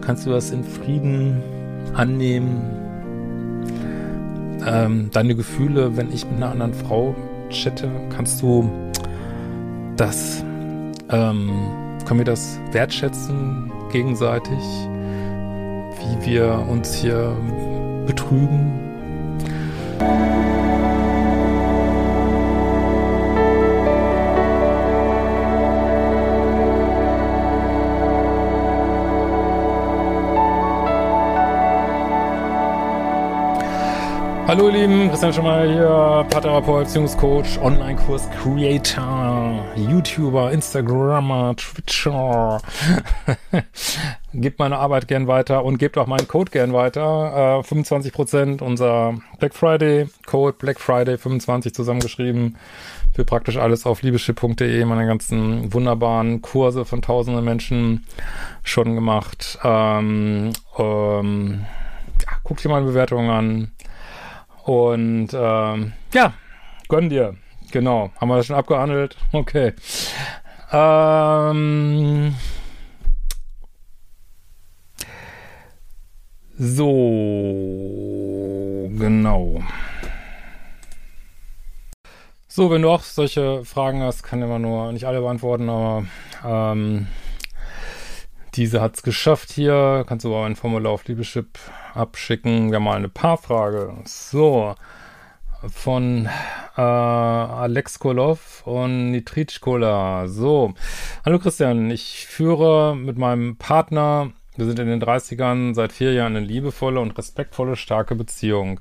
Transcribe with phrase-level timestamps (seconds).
[0.00, 1.42] Kannst du das in Frieden
[1.94, 2.60] annehmen?
[4.66, 7.14] Ähm, deine Gefühle, wenn ich mit einer anderen Frau
[7.50, 8.70] chatte, kannst du
[9.96, 10.44] das,
[11.10, 11.50] ähm,
[12.06, 14.58] können wir das wertschätzen gegenseitig,
[15.98, 17.36] wie wir uns hier
[18.06, 18.72] betrügen?
[34.52, 42.60] Hallo ihr Lieben, Christian Schemmer hier, Paartherapeut, Beziehungscoach, Online-Kurs Creator, YouTuber, Instagrammer, Twitcher.
[44.34, 47.62] gebt meine Arbeit gern weiter und gebt auch meinen Code gern weiter.
[47.64, 52.58] Äh, 25% unser Black Friday Code, Black Friday 25 zusammengeschrieben.
[53.14, 58.04] Für praktisch alles auf liebeschip.de, meine ganzen wunderbaren Kurse von tausenden Menschen
[58.64, 59.58] schon gemacht.
[59.64, 61.64] Ähm, ähm,
[62.20, 63.70] ja, guckt dir meine Bewertungen an
[64.64, 66.34] und ähm, ja,
[66.88, 67.36] gönn dir.
[67.70, 68.10] Genau.
[68.20, 69.16] Haben wir das schon abgehandelt?
[69.32, 69.72] Okay.
[70.70, 72.34] Ähm,
[76.58, 76.90] so,
[78.98, 79.62] genau.
[82.48, 86.04] So, wenn du auch solche Fragen hast, kann immer nur nicht alle beantworten, aber
[86.44, 87.06] ähm,
[88.54, 90.04] diese hat's geschafft hier.
[90.06, 91.58] Kannst du aber ein Formular auf Liebeschip
[91.94, 92.70] abschicken.
[92.70, 93.94] Wir haben mal eine Paarfrage.
[94.04, 94.74] So.
[95.68, 96.28] Von
[96.76, 100.26] äh, Alex Kolov und Nitritschkola.
[100.26, 100.74] So.
[101.24, 106.36] Hallo Christian, ich führe mit meinem Partner, wir sind in den 30ern, seit vier Jahren
[106.36, 108.80] eine liebevolle und respektvolle, starke Beziehung.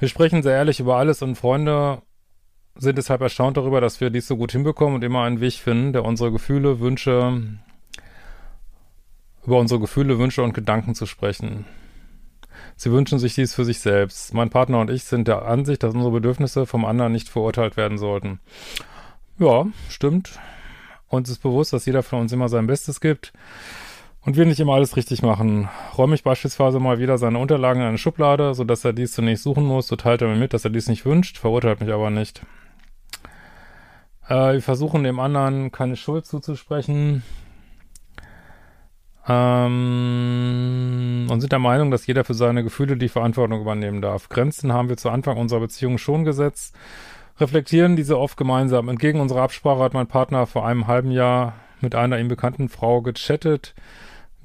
[0.00, 2.02] Wir sprechen sehr ehrlich über alles und Freunde
[2.76, 5.92] sind deshalb erstaunt darüber, dass wir dies so gut hinbekommen und immer einen Weg finden,
[5.92, 7.40] der unsere Gefühle, Wünsche,
[9.46, 11.66] über unsere Gefühle, Wünsche und Gedanken zu sprechen.
[12.76, 14.34] Sie wünschen sich dies für sich selbst.
[14.34, 17.98] Mein Partner und ich sind der Ansicht, dass unsere Bedürfnisse vom anderen nicht verurteilt werden
[17.98, 18.40] sollten.
[19.38, 20.38] Ja, stimmt.
[21.08, 23.32] Uns ist bewusst, dass jeder von uns immer sein Bestes gibt
[24.24, 25.68] und wir nicht immer alles richtig machen.
[25.96, 29.64] Räume ich beispielsweise mal wieder seine Unterlagen in eine Schublade, sodass er dies zunächst suchen
[29.64, 32.42] muss, so teilt er mir mit, dass er dies nicht wünscht, verurteilt mich aber nicht.
[34.28, 37.22] Äh, wir versuchen dem anderen keine Schuld zuzusprechen,
[39.26, 44.28] ähm, und sind der Meinung, dass jeder für seine Gefühle die Verantwortung übernehmen darf.
[44.28, 46.74] Grenzen haben wir zu Anfang unserer Beziehung schon gesetzt,
[47.40, 48.88] reflektieren diese oft gemeinsam.
[48.88, 53.02] Entgegen unserer Absprache hat mein Partner vor einem halben Jahr mit einer ihm bekannten Frau
[53.02, 53.74] gechattet,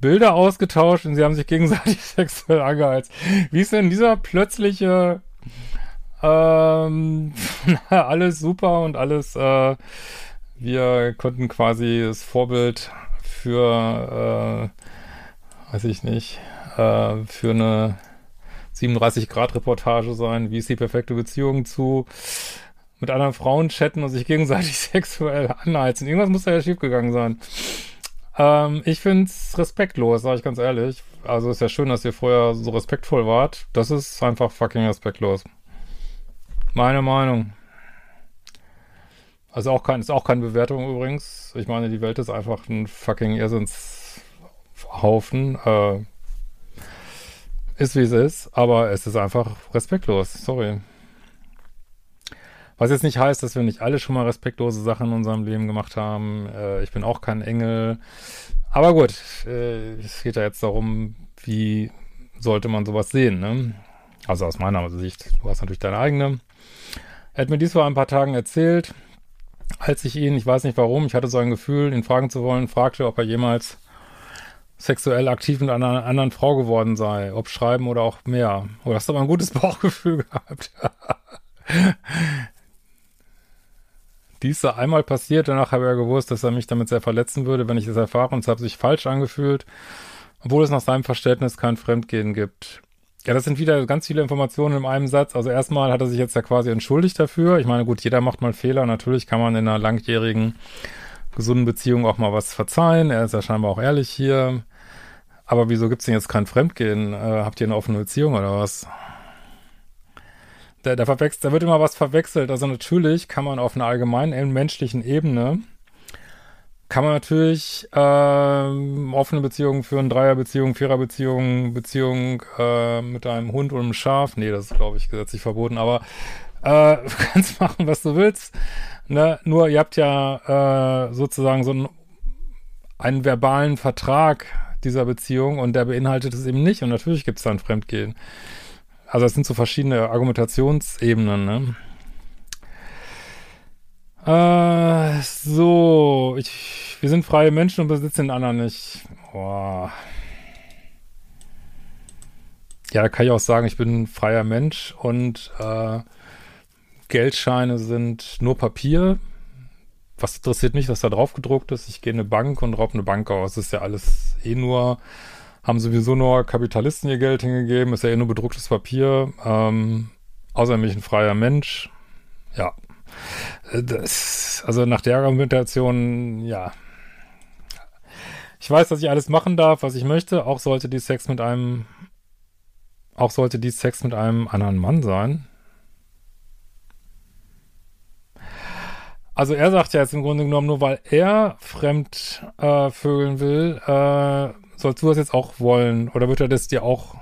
[0.01, 3.11] Bilder ausgetauscht und sie haben sich gegenseitig sexuell angeheizt.
[3.51, 5.21] Wie ist denn dieser plötzliche
[6.21, 7.33] ähm,
[7.89, 9.75] alles super und alles äh,
[10.61, 12.91] wir konnten quasi das Vorbild
[13.39, 14.71] für,
[15.69, 16.39] äh, weiß ich nicht,
[16.77, 17.97] äh, für eine
[18.75, 22.05] 37-Grad-Reportage sein, wie ist die perfekte Beziehung zu
[22.99, 26.07] mit anderen Frauen chatten und sich gegenseitig sexuell anheizen.
[26.07, 27.39] Irgendwas muss da ja schiefgegangen sein.
[28.37, 31.03] Ähm, ich find's respektlos, sage ich ganz ehrlich.
[31.23, 33.67] Also ist ja schön, dass ihr vorher so respektvoll wart.
[33.73, 35.43] Das ist einfach fucking respektlos.
[36.73, 37.53] Meine Meinung.
[39.51, 41.53] Also auch kein, ist auch keine Bewertung übrigens.
[41.55, 45.57] Ich meine, die Welt ist einfach ein fucking Irrsinnshaufen.
[45.65, 46.05] Äh,
[47.77, 50.33] ist wie es ist, aber es ist einfach respektlos.
[50.33, 50.81] Sorry.
[52.77, 55.67] Was jetzt nicht heißt, dass wir nicht alle schon mal respektlose Sachen in unserem Leben
[55.67, 56.47] gemacht haben.
[56.53, 57.97] Äh, ich bin auch kein Engel.
[58.71, 59.15] Aber gut,
[59.47, 61.91] äh, es geht ja jetzt darum, wie
[62.39, 63.73] sollte man sowas sehen, ne?
[64.27, 65.31] Also aus meiner Sicht.
[65.41, 66.39] Du hast natürlich deine eigene.
[67.33, 68.93] Er hat mir dies vor ein paar Tagen erzählt
[69.77, 72.41] als ich ihn, ich weiß nicht warum, ich hatte so ein Gefühl, ihn fragen zu
[72.43, 73.77] wollen, fragte, ob er jemals
[74.77, 78.67] sexuell aktiv mit einer anderen Frau geworden sei, ob schreiben oder auch mehr.
[78.85, 80.71] Oder hast du aber ein gutes Bauchgefühl gehabt?
[84.41, 87.67] Dies sei einmal passiert, danach habe er gewusst, dass er mich damit sehr verletzen würde,
[87.67, 89.65] wenn ich es erfahre und es hat sich falsch angefühlt,
[90.43, 92.81] obwohl es nach seinem Verständnis kein Fremdgehen gibt.
[93.25, 95.35] Ja, das sind wieder ganz viele Informationen in einem Satz.
[95.35, 97.59] Also erstmal hat er sich jetzt ja quasi entschuldigt dafür.
[97.59, 98.85] Ich meine, gut, jeder macht mal Fehler.
[98.85, 100.55] Natürlich kann man in einer langjährigen
[101.35, 103.11] gesunden Beziehung auch mal was verzeihen.
[103.11, 104.63] Er ist ja scheinbar auch ehrlich hier.
[105.45, 107.13] Aber wieso gibt's denn jetzt kein Fremdgehen?
[107.13, 108.87] Äh, habt ihr eine offene Beziehung oder was?
[110.83, 112.49] Da, da, verwechselt, da wird immer was verwechselt.
[112.51, 115.59] Also natürlich kann man auf einer allgemeinen menschlichen Ebene
[116.89, 123.79] kann man natürlich äh, offene Beziehungen führen, Dreierbeziehungen, Viererbeziehungen, Beziehung äh, mit einem Hund und
[123.79, 124.37] einem Schaf.
[124.37, 126.01] Nee, das ist, glaube ich, gesetzlich verboten, aber
[126.63, 128.55] äh, du kannst machen, was du willst.
[129.07, 129.39] Ne?
[129.43, 131.89] Nur ihr habt ja äh, sozusagen so einen,
[132.97, 134.47] einen verbalen Vertrag
[134.83, 136.81] dieser Beziehung und der beinhaltet es eben nicht.
[136.81, 138.15] Und natürlich gibt es dann Fremdgehen.
[139.05, 141.75] Also es sind so verschiedene Argumentationsebenen, ne?
[144.25, 148.99] Äh, so, ich, wir sind freie Menschen und besitzen den anderen nicht.
[149.31, 149.91] Boah.
[152.91, 155.99] Ja, da kann ich auch sagen, ich bin ein freier Mensch und äh,
[157.07, 159.19] Geldscheine sind nur Papier.
[160.17, 161.87] Was interessiert mich, was da drauf gedruckt ist?
[161.87, 163.55] Ich gehe in eine Bank und raub eine Bank aus.
[163.55, 164.97] Das ist ja alles eh nur,
[165.63, 169.31] haben sowieso nur Kapitalisten ihr Geld hingegeben, ist ja eh nur bedrucktes Papier.
[169.45, 170.09] Ähm,
[170.53, 171.89] außerdem bin ich ein freier Mensch.
[172.55, 172.73] Ja,
[173.73, 176.71] das, also nach der Argumentation, ja.
[178.59, 180.45] Ich weiß, dass ich alles machen darf, was ich möchte.
[180.45, 181.85] Auch sollte die Sex mit einem,
[183.15, 185.47] auch sollte die Sex mit einem anderen Mann sein.
[189.33, 193.79] Also er sagt ja jetzt im Grunde genommen, nur weil er fremd äh, vögeln will,
[193.87, 196.09] äh, sollst du das jetzt auch wollen?
[196.09, 197.15] Oder wird er das dir auch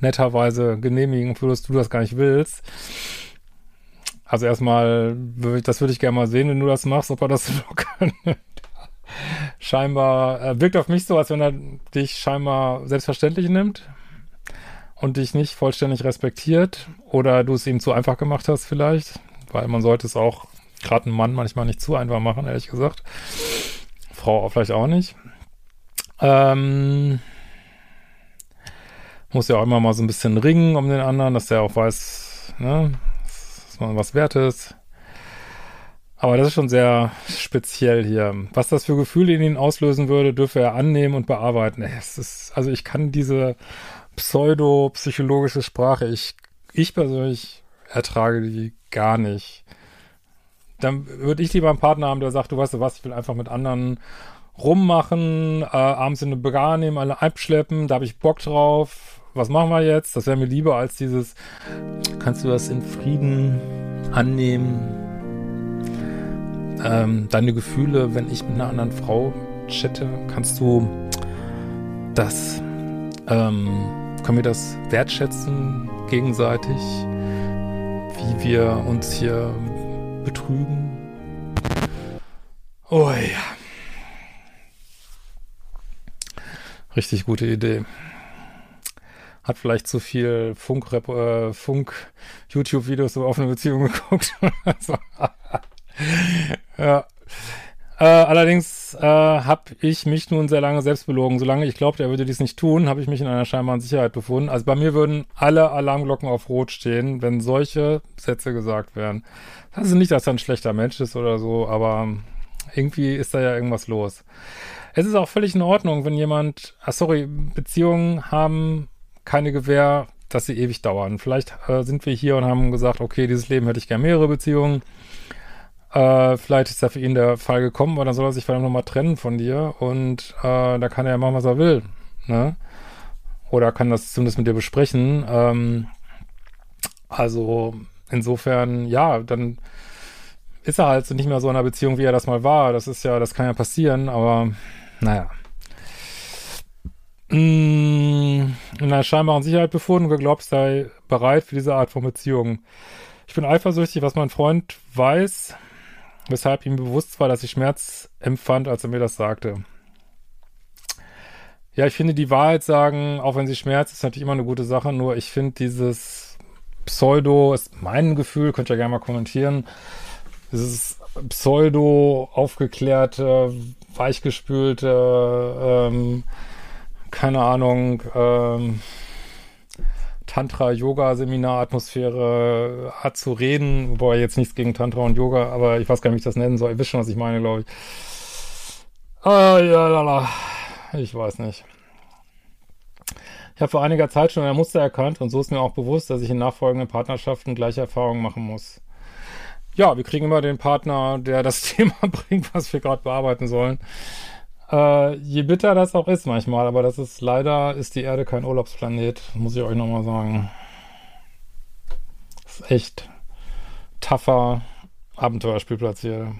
[0.00, 2.64] netterweise genehmigen, obwohl du das gar nicht willst?
[4.30, 5.16] Also erstmal,
[5.64, 8.12] das würde ich gerne mal sehen, wenn du das machst, ob er das so kann.
[9.58, 11.52] scheinbar, äh, wirkt auf mich so, als wenn er
[11.96, 13.90] dich scheinbar selbstverständlich nimmt
[14.94, 19.18] und dich nicht vollständig respektiert oder du es ihm zu einfach gemacht hast vielleicht,
[19.50, 20.46] weil man sollte es auch
[20.80, 23.02] gerade einen Mann manchmal nicht zu einfach machen, ehrlich gesagt.
[24.12, 25.16] Frau auch vielleicht auch nicht.
[26.20, 27.18] Ähm,
[29.32, 31.74] muss ja auch immer mal so ein bisschen ringen um den anderen, dass der auch
[31.74, 32.92] weiß, ne,
[33.80, 34.76] man was wert ist.
[36.16, 38.34] Aber das ist schon sehr speziell hier.
[38.52, 41.82] Was das für Gefühle in ihn auslösen würde, dürfe er annehmen und bearbeiten.
[41.82, 43.56] Es ist, also ich kann diese
[44.16, 46.34] pseudo-psychologische Sprache, ich,
[46.74, 49.64] ich persönlich ertrage die gar nicht.
[50.78, 53.34] Dann würde ich lieber einen Partner haben, der sagt, du weißt was, ich will einfach
[53.34, 53.98] mit anderen
[54.58, 59.48] rummachen, äh, abends in eine Bar nehmen, alle abschleppen, da habe ich Bock drauf, was
[59.48, 60.16] machen wir jetzt?
[60.16, 61.34] Das wäre mir lieber als dieses,
[62.18, 63.60] kannst du das in Frieden
[64.12, 64.96] annehmen?
[66.82, 69.32] Ähm, deine Gefühle, wenn ich mit einer anderen Frau
[69.68, 70.88] chatte, kannst du
[72.14, 72.60] das,
[73.28, 76.76] ähm, können wir das wertschätzen gegenseitig,
[78.16, 79.54] wie wir uns hier
[80.24, 80.90] betrügen?
[82.88, 83.38] Oh ja.
[86.96, 87.84] Richtig gute Idee
[89.50, 91.92] hat vielleicht zu viel Funk, äh, Funk
[92.48, 94.34] YouTube-Videos über offene Beziehungen geguckt.
[96.78, 97.04] ja.
[97.98, 101.38] Äh, allerdings äh, habe ich mich nun sehr lange selbst belogen.
[101.38, 104.12] Solange ich glaubte, er würde dies nicht tun, habe ich mich in einer scheinbaren Sicherheit
[104.12, 104.48] befunden.
[104.48, 109.24] Also bei mir würden alle Alarmglocken auf Rot stehen, wenn solche Sätze gesagt werden.
[109.74, 112.08] Das ist nicht, dass er ein schlechter Mensch ist oder so, aber
[112.74, 114.24] irgendwie ist da ja irgendwas los.
[114.94, 118.88] Es ist auch völlig in Ordnung, wenn jemand, ah, sorry, Beziehungen haben
[119.24, 121.18] keine Gewähr, dass sie ewig dauern.
[121.18, 124.28] Vielleicht äh, sind wir hier und haben gesagt, okay, dieses Leben hätte ich gerne mehrere
[124.28, 124.82] Beziehungen.
[125.92, 128.62] Äh, vielleicht ist da für ihn der Fall gekommen, aber dann soll er sich vielleicht
[128.62, 131.82] nochmal trennen von dir und äh, da kann er ja machen, was er will.
[132.26, 132.56] Ne?
[133.50, 135.24] Oder kann das zumindest mit dir besprechen.
[135.28, 135.88] Ähm,
[137.08, 137.74] also
[138.08, 139.58] insofern, ja, dann
[140.62, 142.72] ist er halt nicht mehr so in einer Beziehung, wie er das mal war.
[142.72, 144.52] Das ist ja, das kann ja passieren, aber
[145.00, 145.28] naja
[147.30, 152.60] in einer scheinbaren Sicherheit befunden und geglaubt sei bereit für diese Art von Beziehung.
[153.28, 155.54] Ich bin eifersüchtig, was mein Freund weiß,
[156.28, 159.64] weshalb ihm bewusst war, dass ich Schmerz empfand, als er mir das sagte.
[161.76, 164.64] Ja, ich finde, die Wahrheit sagen, auch wenn sie schmerzt, ist natürlich immer eine gute
[164.64, 166.36] Sache, nur ich finde dieses
[166.84, 169.68] Pseudo, ist mein Gefühl, könnt ihr gerne mal kommentieren,
[170.50, 173.54] dieses Pseudo aufgeklärte,
[173.94, 176.24] weichgespülte, ähm,
[177.10, 178.80] keine Ahnung, ähm,
[180.26, 186.10] Tantra-Yoga-Seminar-Atmosphäre hat zu reden, wobei jetzt nichts gegen Tantra und Yoga, aber ich weiß gar
[186.10, 186.70] nicht, wie ich das nennen soll.
[186.70, 187.66] Ihr wisst schon, was ich meine, glaube ich.
[189.22, 190.28] Ah, ja, lala.
[190.92, 191.64] Ich weiß nicht.
[193.54, 196.08] Ich habe vor einiger Zeit schon ein Muster erkannt und so ist mir auch bewusst,
[196.10, 198.80] dass ich in nachfolgenden Partnerschaften gleiche Erfahrungen machen muss.
[199.74, 203.78] ja, wir kriegen immer den Partner, der das Thema bringt, was wir gerade bearbeiten sollen.
[204.70, 208.44] Äh, je bitter das auch ist manchmal, aber das ist leider, ist die Erde kein
[208.44, 210.50] Urlaubsplanet, muss ich euch nochmal sagen.
[212.44, 213.08] Das ist echt
[214.00, 214.62] tougher
[215.16, 216.34] Abenteuerspielplatz hier.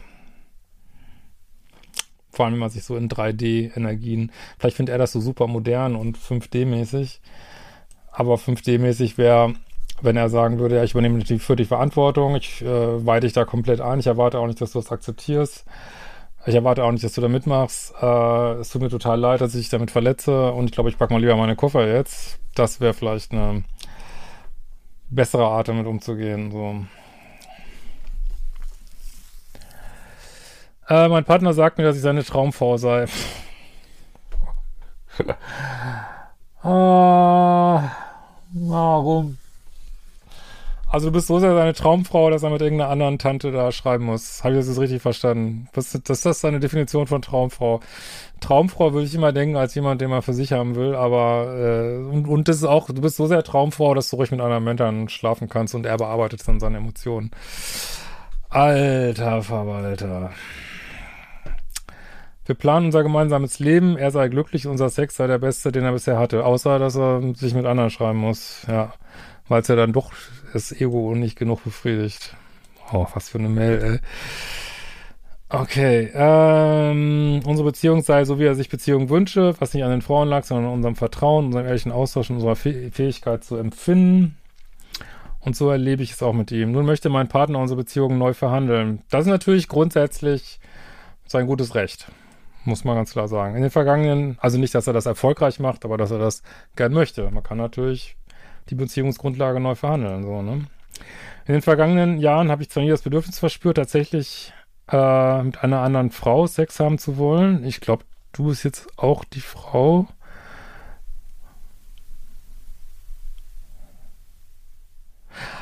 [2.30, 5.96] Vor allem, wenn man sich so in 3D-Energien, vielleicht findet er das so super modern
[5.96, 7.18] und 5D-mäßig.
[8.12, 9.54] Aber 5D-mäßig wäre,
[10.00, 13.32] wenn er sagen würde, ja, ich übernehme die für die Verantwortung, ich äh, weite dich
[13.32, 15.64] da komplett ein, ich erwarte auch nicht, dass du das akzeptierst.
[16.46, 17.92] Ich erwarte auch nicht, dass du da mitmachst.
[18.00, 21.12] Äh, es tut mir total leid, dass ich damit verletze und ich glaube, ich packe
[21.12, 22.38] mal lieber meine Koffer jetzt.
[22.54, 23.62] Das wäre vielleicht eine
[25.10, 26.50] bessere Art, damit umzugehen.
[26.50, 26.86] So.
[30.88, 33.04] Äh, mein Partner sagt mir, dass ich seine Traumfrau sei.
[36.62, 37.90] ah,
[38.52, 39.39] warum?
[40.92, 44.06] Also du bist so sehr seine Traumfrau, dass er mit irgendeiner anderen Tante da schreiben
[44.06, 44.42] muss.
[44.42, 45.68] Habe ich das jetzt richtig verstanden?
[45.72, 47.78] Was, das ist das seine Definition von Traumfrau.
[48.40, 51.96] Traumfrau würde ich immer denken als jemand, den man für sich haben will, aber äh,
[51.98, 54.64] und, und das ist auch, du bist so sehr Traumfrau, dass du ruhig mit anderen
[54.64, 57.30] Männern schlafen kannst und er bearbeitet dann seine Emotionen.
[58.48, 60.30] Alter Verwalter.
[62.46, 65.92] Wir planen unser gemeinsames Leben, er sei glücklich, unser Sex sei der beste, den er
[65.92, 68.92] bisher hatte, außer dass er sich mit anderen schreiben muss, ja,
[69.46, 70.10] weil es ja dann doch
[70.52, 72.34] das Ego nicht genug befriedigt.
[72.92, 74.00] Oh, was für eine Mail, ey.
[75.52, 80.00] Okay, ähm, unsere Beziehung sei so, wie er sich Beziehung wünsche, was nicht an den
[80.00, 84.36] Frauen lag, sondern an unserem Vertrauen, unserem ehrlichen Austausch und unserer Fähigkeit zu empfinden.
[85.40, 86.70] Und so erlebe ich es auch mit ihm.
[86.70, 89.02] Nun möchte mein Partner unsere Beziehung neu verhandeln.
[89.10, 90.60] Das ist natürlich grundsätzlich
[91.26, 92.12] sein gutes Recht.
[92.64, 93.56] Muss man ganz klar sagen.
[93.56, 96.42] In den vergangenen, also nicht, dass er das erfolgreich macht, aber dass er das
[96.76, 97.28] gern möchte.
[97.30, 98.16] Man kann natürlich
[98.70, 100.22] die Beziehungsgrundlage neu verhandeln.
[100.22, 100.66] So, ne?
[101.46, 104.52] In den vergangenen Jahren habe ich zwar nie das Bedürfnis verspürt, tatsächlich
[104.90, 107.64] äh, mit einer anderen Frau Sex haben zu wollen.
[107.64, 110.06] Ich glaube, du bist jetzt auch die Frau.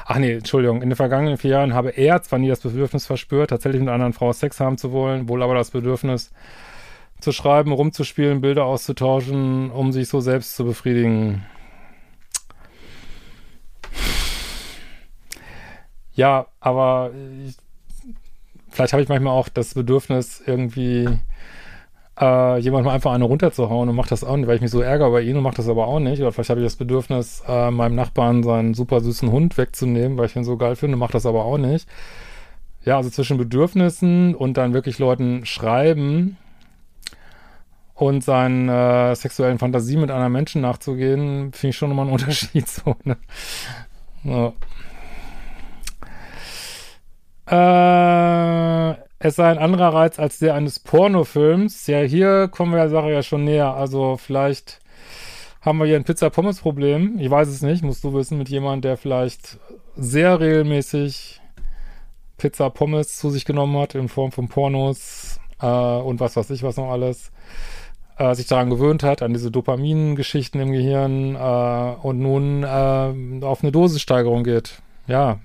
[0.05, 0.83] Ach nee, Entschuldigung.
[0.83, 3.95] In den vergangenen vier Jahren habe er zwar nie das Bedürfnis verspürt, tatsächlich mit einer
[3.95, 6.31] anderen Frau Sex haben zu wollen, wohl aber das Bedürfnis
[7.21, 11.45] zu schreiben, rumzuspielen, Bilder auszutauschen, um sich so selbst zu befriedigen.
[16.19, 17.13] Ja, aber
[17.47, 17.55] ich,
[18.71, 21.09] vielleicht habe ich manchmal auch das Bedürfnis, irgendwie
[22.21, 25.13] äh, jemandem einfach eine runterzuhauen und macht das auch nicht, weil ich mich so ärgere
[25.13, 26.21] bei ihm und macht das aber auch nicht.
[26.21, 30.27] Oder vielleicht habe ich das Bedürfnis, äh, meinem Nachbarn seinen super süßen Hund wegzunehmen, weil
[30.27, 31.89] ich ihn so geil finde, macht das aber auch nicht.
[32.85, 36.37] Ja, also zwischen Bedürfnissen und dann wirklich Leuten schreiben
[37.95, 42.67] und seinen äh, sexuellen Fantasien mit anderen Menschen nachzugehen, finde ich schon nochmal einen Unterschied.
[42.67, 43.17] So, ne?
[44.25, 44.53] ja.
[47.51, 48.91] Äh,
[49.21, 51.87] es sei ein anderer Reiz als der eines Pornofilms.
[51.87, 53.75] Ja, hier kommen wir der Sache ja schon näher.
[53.75, 54.81] Also vielleicht
[55.61, 57.19] haben wir hier ein Pizza-Pommes-Problem.
[57.19, 59.59] Ich weiß es nicht, musst du wissen, mit jemandem, der vielleicht
[59.97, 61.41] sehr regelmäßig
[62.37, 66.77] Pizza-Pommes zu sich genommen hat in Form von Pornos äh, und was weiß ich, was
[66.77, 67.33] noch alles.
[68.19, 73.63] Äh, sich daran gewöhnt hat, an diese Dopamin-Geschichten im Gehirn äh, und nun äh, auf
[73.63, 74.83] eine Dosissteigerung geht.
[75.07, 75.39] Ja,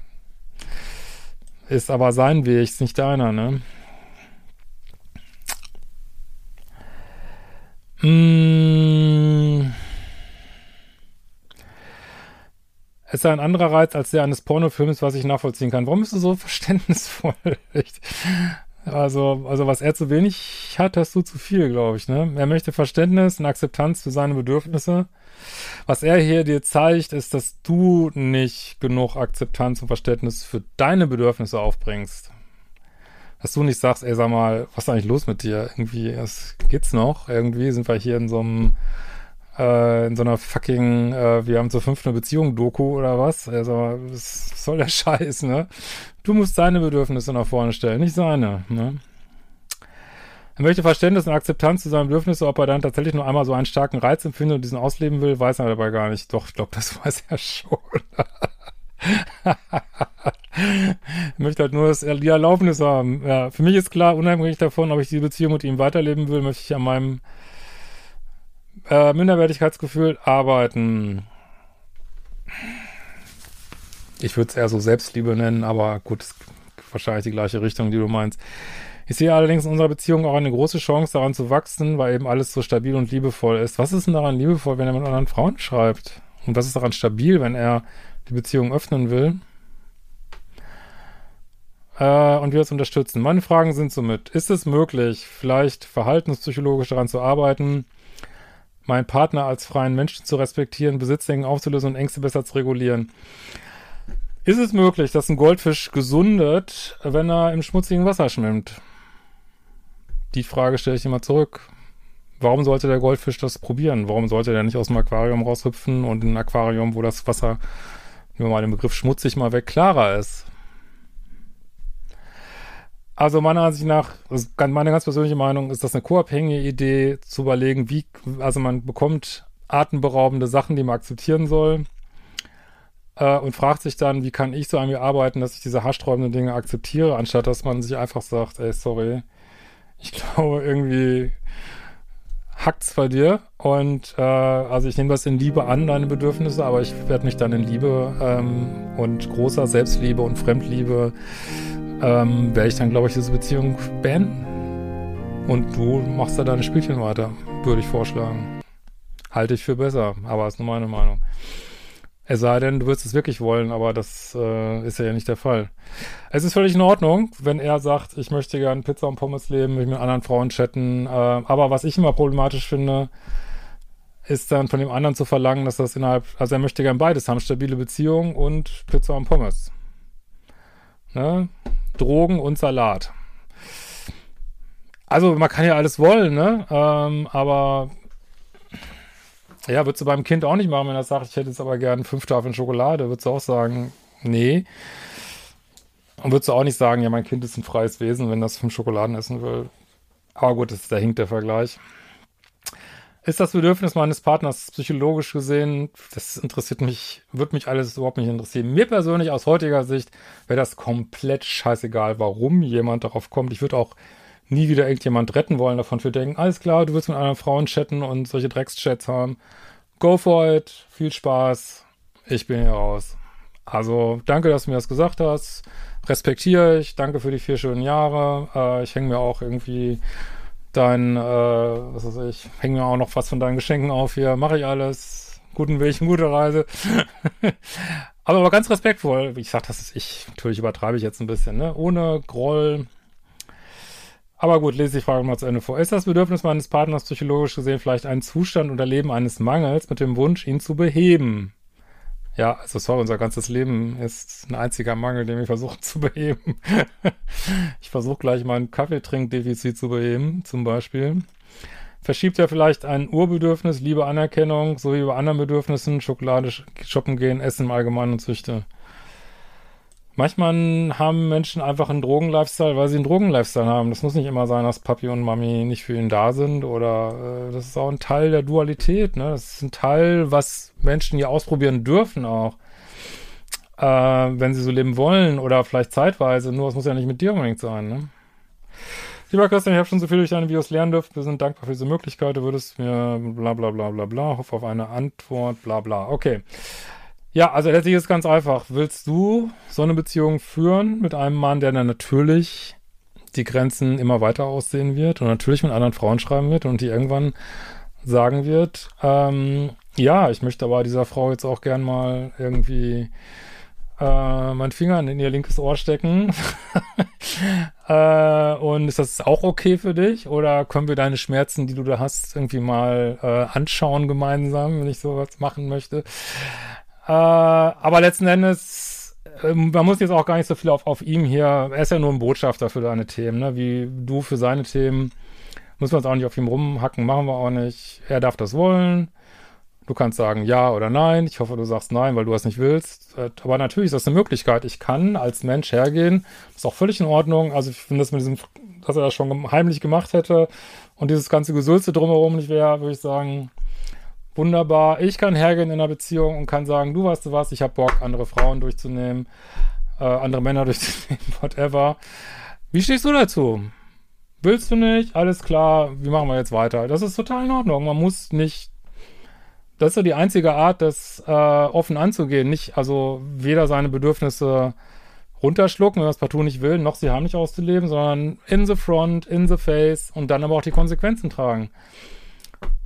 [1.70, 3.62] ist aber sein Weg, ist nicht deiner, ne?
[8.02, 9.72] Mmh.
[13.06, 15.86] Es ist ein anderer Reiz als der eines Pornofilms, was ich nachvollziehen kann.
[15.86, 17.36] Warum bist du so verständnisvoll?
[18.86, 22.08] Also, also was er zu wenig hat, hast du zu viel, glaube ich.
[22.08, 22.32] Ne?
[22.36, 25.08] Er möchte Verständnis und Akzeptanz für seine Bedürfnisse.
[25.86, 31.08] Was er hier dir zeigt, ist, dass du nicht genug Akzeptanz und Verständnis für deine
[31.08, 32.32] Bedürfnisse aufbringst.
[33.42, 35.70] Dass du nicht sagst, ey, sag mal, was ist eigentlich los mit dir?
[35.76, 37.30] Irgendwie, es geht's noch.
[37.30, 38.76] Irgendwie sind wir hier in so einem,
[39.58, 43.48] äh, in so einer fucking, äh, wir haben zur fünften Beziehung Doku oder was?
[43.48, 45.68] Also, was soll der Scheiß, ne?
[46.24, 48.96] Du musst deine Bedürfnisse nach vorne stellen, nicht seine, ne?
[50.56, 53.54] Er möchte Verständnis und Akzeptanz zu seinen Bedürfnissen, ob er dann tatsächlich nur einmal so
[53.54, 56.32] einen starken Reiz empfindet und diesen ausleben will, weiß er dabei gar nicht.
[56.32, 57.80] Doch, ich glaube, das weiß er schon.
[59.44, 59.58] er
[61.38, 63.26] möchte halt nur das, die Erlaubnis haben.
[63.26, 66.42] Ja, für mich ist klar, unabhängig davon, ob ich die Beziehung mit ihm weiterleben will,
[66.42, 67.22] möchte ich an meinem
[68.90, 71.24] äh, Minderwertigkeitsgefühl arbeiten.
[74.22, 76.36] Ich würde es eher so Selbstliebe nennen, aber gut, ist
[76.92, 78.40] wahrscheinlich die gleiche Richtung, die du meinst.
[79.08, 82.28] Ich sehe allerdings in unserer Beziehung auch eine große Chance, daran zu wachsen, weil eben
[82.28, 83.80] alles so stabil und liebevoll ist.
[83.80, 86.22] Was ist denn daran liebevoll, wenn er mit anderen Frauen schreibt?
[86.46, 87.84] Und was ist daran stabil, wenn er
[88.30, 89.40] die Beziehung öffnen will?
[92.00, 93.22] äh, und wir es unterstützen.
[93.22, 97.86] Meine Fragen sind somit, ist es möglich, vielleicht verhaltenspsychologisch daran zu arbeiten,
[98.86, 103.12] meinen Partner als freien Menschen zu respektieren, Besitzdenken aufzulösen und Ängste besser zu regulieren?
[104.46, 108.82] Ist es möglich, dass ein Goldfisch gesundet, wenn er im schmutzigen Wasser schwimmt?
[110.36, 111.62] Die Frage stelle ich immer zurück.
[112.42, 114.10] Warum sollte der Goldfisch das probieren?
[114.10, 117.58] Warum sollte der nicht aus dem Aquarium raushüpfen und in ein Aquarium, wo das Wasser,
[118.38, 120.46] nehmen wir mal den Begriff schmutzig mal weg, klarer ist?
[123.16, 124.16] Also meiner Ansicht nach,
[124.58, 128.06] meine ganz persönliche Meinung, ist das eine co-abhängige Idee, zu überlegen, wie,
[128.40, 131.86] also man bekommt atemberaubende Sachen, die man akzeptieren soll
[133.16, 135.84] äh, und fragt sich dann, wie kann ich so an mir arbeiten, dass ich diese
[135.84, 139.24] haarsträubenden Dinge akzeptiere, anstatt dass man sich einfach sagt, ey, sorry,
[140.00, 141.32] ich glaube irgendwie
[142.56, 143.42] hackt's bei dir.
[143.58, 147.38] Und äh, also ich nehme das in Liebe an, deine Bedürfnisse, aber ich werde mich
[147.38, 148.68] dann in Liebe ähm,
[148.98, 151.14] und großer Selbstliebe und Fremdliebe
[152.04, 154.46] ähm, werde ich dann, glaube ich, diese Beziehung beenden.
[155.48, 157.32] Und du machst da deine Spielchen weiter,
[157.64, 158.62] würde ich vorschlagen.
[159.32, 161.22] Halte ich für besser, aber ist nur meine Meinung.
[162.26, 165.36] Es sei denn, du würdest es wirklich wollen, aber das äh, ist ja nicht der
[165.36, 165.70] Fall.
[166.30, 169.76] Es ist völlig in Ordnung, wenn er sagt, ich möchte gerne Pizza und Pommes leben,
[169.76, 171.06] mich mit anderen Frauen chatten.
[171.06, 173.10] Äh, aber was ich immer problematisch finde,
[174.26, 177.28] ist dann von dem anderen zu verlangen, dass das innerhalb, also er möchte gerne beides
[177.28, 179.72] haben, stabile Beziehung und Pizza und Pommes.
[181.14, 181.50] Ne?
[181.98, 183.12] Drogen und Salat.
[185.06, 186.66] Also man kann ja alles wollen, ne?
[186.70, 187.92] Ähm, aber
[189.68, 191.78] ja, würdest du beim Kind auch nicht machen, wenn er sagt, ich hätte jetzt aber
[191.78, 194.66] gern fünf Tafeln Schokolade, würdest du auch sagen, nee.
[196.22, 198.58] Und würdest du auch nicht sagen, ja, mein Kind ist ein freies Wesen, wenn das
[198.58, 199.70] fünf Schokoladen essen will.
[200.34, 201.80] Aber gut, das, da hinkt der Vergleich.
[203.26, 208.28] Ist das Bedürfnis meines Partners psychologisch gesehen, das interessiert mich, wird mich alles überhaupt nicht
[208.28, 208.74] interessieren.
[208.74, 210.12] Mir persönlich aus heutiger Sicht
[210.48, 213.54] wäre das komplett scheißegal, warum jemand darauf kommt.
[213.54, 213.96] Ich würde auch
[214.50, 217.66] nie wieder irgendjemand retten wollen davon für denken, alles klar, du willst mit anderen Frauen
[217.66, 219.38] chatten und solche Dreckschats haben.
[220.00, 221.86] Go for it, viel Spaß,
[222.28, 223.16] ich bin hier raus.
[223.66, 225.64] Also danke, dass du mir das gesagt hast,
[226.08, 228.50] respektiere ich, danke für die vier schönen Jahre.
[228.54, 230.00] Äh, ich hänge mir auch irgendwie
[230.74, 234.36] dein, äh, was weiß ich, hänge mir auch noch was von deinen Geschenken auf hier,
[234.36, 236.66] mache ich alles, guten Weg, gute Reise.
[238.24, 241.58] aber, aber ganz respektvoll, ich sag, das ist ich, natürlich übertreibe ich jetzt ein bisschen,
[241.58, 241.74] ne?
[241.76, 242.88] Ohne Groll,
[244.44, 245.80] aber gut, lese die Frage mal zu Ende vor.
[245.80, 250.02] Ist das Bedürfnis meines Partners psychologisch gesehen vielleicht ein Zustand oder Leben eines Mangels mit
[250.02, 251.54] dem Wunsch, ihn zu beheben?
[252.36, 256.60] Ja, also sorry, unser ganzes Leben ist ein einziger Mangel, den wir versuchen zu beheben.
[257.82, 261.20] ich versuche gleich mein Kaffeetrinkdefizit zu beheben, zum Beispiel.
[262.02, 266.52] Verschiebt er vielleicht ein Urbedürfnis, Liebe, Anerkennung, sowie bei anderen Bedürfnissen, Schokolade,
[266.84, 268.66] shoppen gehen, Essen im Allgemeinen und Züchte?
[270.16, 270.54] Manchmal
[271.00, 273.90] haben Menschen einfach einen Drogen-Lifestyle, weil sie einen Drogen-Lifestyle haben.
[273.90, 277.48] Das muss nicht immer sein, dass Papi und Mami nicht für ihn da sind oder
[277.50, 279.16] äh, das ist auch ein Teil der Dualität.
[279.16, 279.32] Ne?
[279.32, 282.58] Das ist ein Teil, was Menschen hier ausprobieren dürfen auch,
[283.78, 286.52] äh, wenn sie so leben wollen oder vielleicht zeitweise.
[286.52, 287.88] Nur es muss ja nicht mit dir unbedingt sein.
[287.90, 288.10] Ne?
[289.32, 291.16] Lieber Christian, ich habe schon so viel durch deine Videos lernen dürfen.
[291.16, 292.38] Wir sind dankbar für diese Möglichkeit.
[292.38, 296.08] Du würdest mir bla bla bla bla bla, hoffe auf eine Antwort, bla bla.
[296.08, 296.44] Okay.
[297.34, 298.66] Ja, also letztlich ist es ganz einfach.
[298.70, 302.76] Willst du so eine Beziehung führen mit einem Mann, der dann natürlich
[303.36, 306.88] die Grenzen immer weiter aussehen wird und natürlich mit anderen Frauen schreiben wird und die
[306.88, 307.34] irgendwann
[308.06, 313.10] sagen wird, ähm, ja, ich möchte aber dieser Frau jetzt auch gern mal irgendwie
[314.00, 316.34] äh, meinen Finger in ihr linkes Ohr stecken.
[317.88, 320.28] äh, und ist das auch okay für dich?
[320.28, 324.88] Oder können wir deine Schmerzen, die du da hast, irgendwie mal äh, anschauen gemeinsam, wenn
[324.88, 326.04] ich sowas machen möchte?
[327.08, 331.02] Äh, aber letzten Endes, äh, man muss jetzt auch gar nicht so viel auf, auf
[331.02, 333.56] ihm hier, er ist ja nur ein Botschafter für deine Themen, ne?
[333.56, 335.12] wie du für seine Themen.
[335.80, 338.02] Muss man uns auch nicht auf ihm rumhacken, machen wir auch nicht.
[338.08, 339.10] Er darf das wollen.
[339.86, 341.26] Du kannst sagen ja oder nein.
[341.28, 343.18] Ich hoffe, du sagst nein, weil du das nicht willst.
[343.18, 344.64] Äh, aber natürlich ist das eine Möglichkeit.
[344.64, 346.26] Ich kann als Mensch hergehen.
[346.56, 347.52] Ist auch völlig in Ordnung.
[347.52, 348.38] Also ich finde das mit diesem,
[348.86, 350.48] dass er das schon heimlich gemacht hätte
[350.96, 353.52] und dieses ganze Gesülze drumherum nicht wäre, würde ich sagen,
[354.36, 355.02] wunderbar.
[355.02, 357.74] Ich kann hergehen in einer Beziehung und kann sagen, du weißt du was, ich habe
[357.74, 359.28] Bock, andere Frauen durchzunehmen,
[360.00, 361.98] äh, andere Männer durchzunehmen, whatever.
[362.72, 363.62] Wie stehst du dazu?
[364.42, 365.16] Willst du nicht?
[365.16, 366.88] Alles klar, wie machen wir jetzt weiter?
[366.88, 367.86] Das ist total in Ordnung.
[367.86, 368.72] Man muss nicht.
[369.78, 372.50] Das ist so die einzige Art, das äh, offen anzugehen.
[372.50, 374.74] Nicht, also weder seine Bedürfnisse
[375.44, 378.76] runterschlucken, wenn man es partout nicht will, noch sie haben nicht auszuleben, sondern in the
[378.76, 381.70] front, in the face und dann aber auch die Konsequenzen tragen.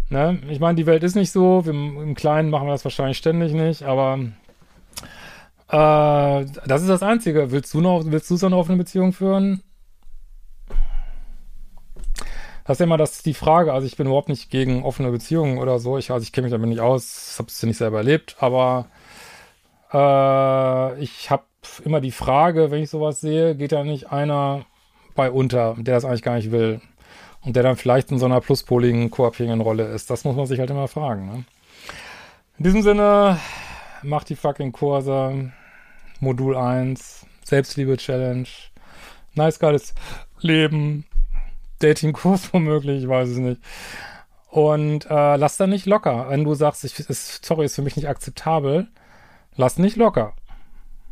[0.09, 0.39] Ne?
[0.49, 1.65] Ich meine, die Welt ist nicht so.
[1.65, 4.19] Wir, Im Kleinen machen wir das wahrscheinlich ständig nicht, aber
[5.69, 7.51] Äh, das ist das Einzige.
[7.51, 9.63] Willst du noch, willst du so eine offene Beziehung führen?
[12.63, 13.73] Das ist ja immer das, die Frage.
[13.73, 15.97] Also ich bin überhaupt nicht gegen offene Beziehungen oder so.
[15.97, 18.87] Ich, also ich kenne mich damit nicht aus, habe es nicht selber erlebt, aber
[19.93, 21.43] äh, ich habe
[21.85, 24.65] immer die Frage, wenn ich sowas sehe, geht da nicht einer
[25.15, 26.81] bei unter, der das eigentlich gar nicht will
[27.41, 30.09] und der dann vielleicht in so einer pluspoligen, koabhängigen Rolle ist.
[30.09, 31.25] Das muss man sich halt immer fragen.
[31.25, 31.43] Ne?
[32.57, 33.39] In diesem Sinne,
[34.01, 35.51] macht die fucking Kurse.
[36.19, 38.47] Modul 1, Selbstliebe-Challenge.
[39.35, 39.93] Nice, geiles
[40.39, 41.05] Leben.
[41.79, 43.61] Dating-Kurs womöglich, ich weiß es nicht.
[44.49, 46.29] Und äh, lass da nicht locker.
[46.29, 48.87] Wenn du sagst, ich, ist, sorry, ist für mich nicht akzeptabel,
[49.55, 50.33] lass nicht locker.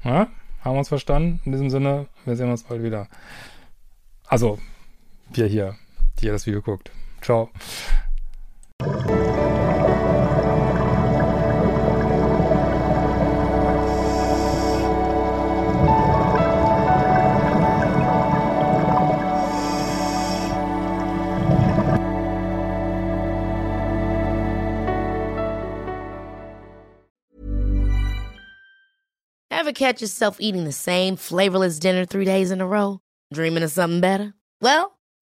[0.03, 0.27] Ja?
[0.61, 1.41] Haben wir uns verstanden?
[1.45, 3.07] In diesem Sinne, wir sehen uns bald wieder.
[4.25, 4.57] Also,
[5.29, 5.75] wir hier,
[6.25, 6.91] ihr das Video guckt.
[7.21, 7.49] Ciao.
[29.51, 32.99] Ever catch yourself eating the same flavorless dinner three days in a row?
[33.33, 34.35] Dreaming of something better?
[34.61, 34.94] Well,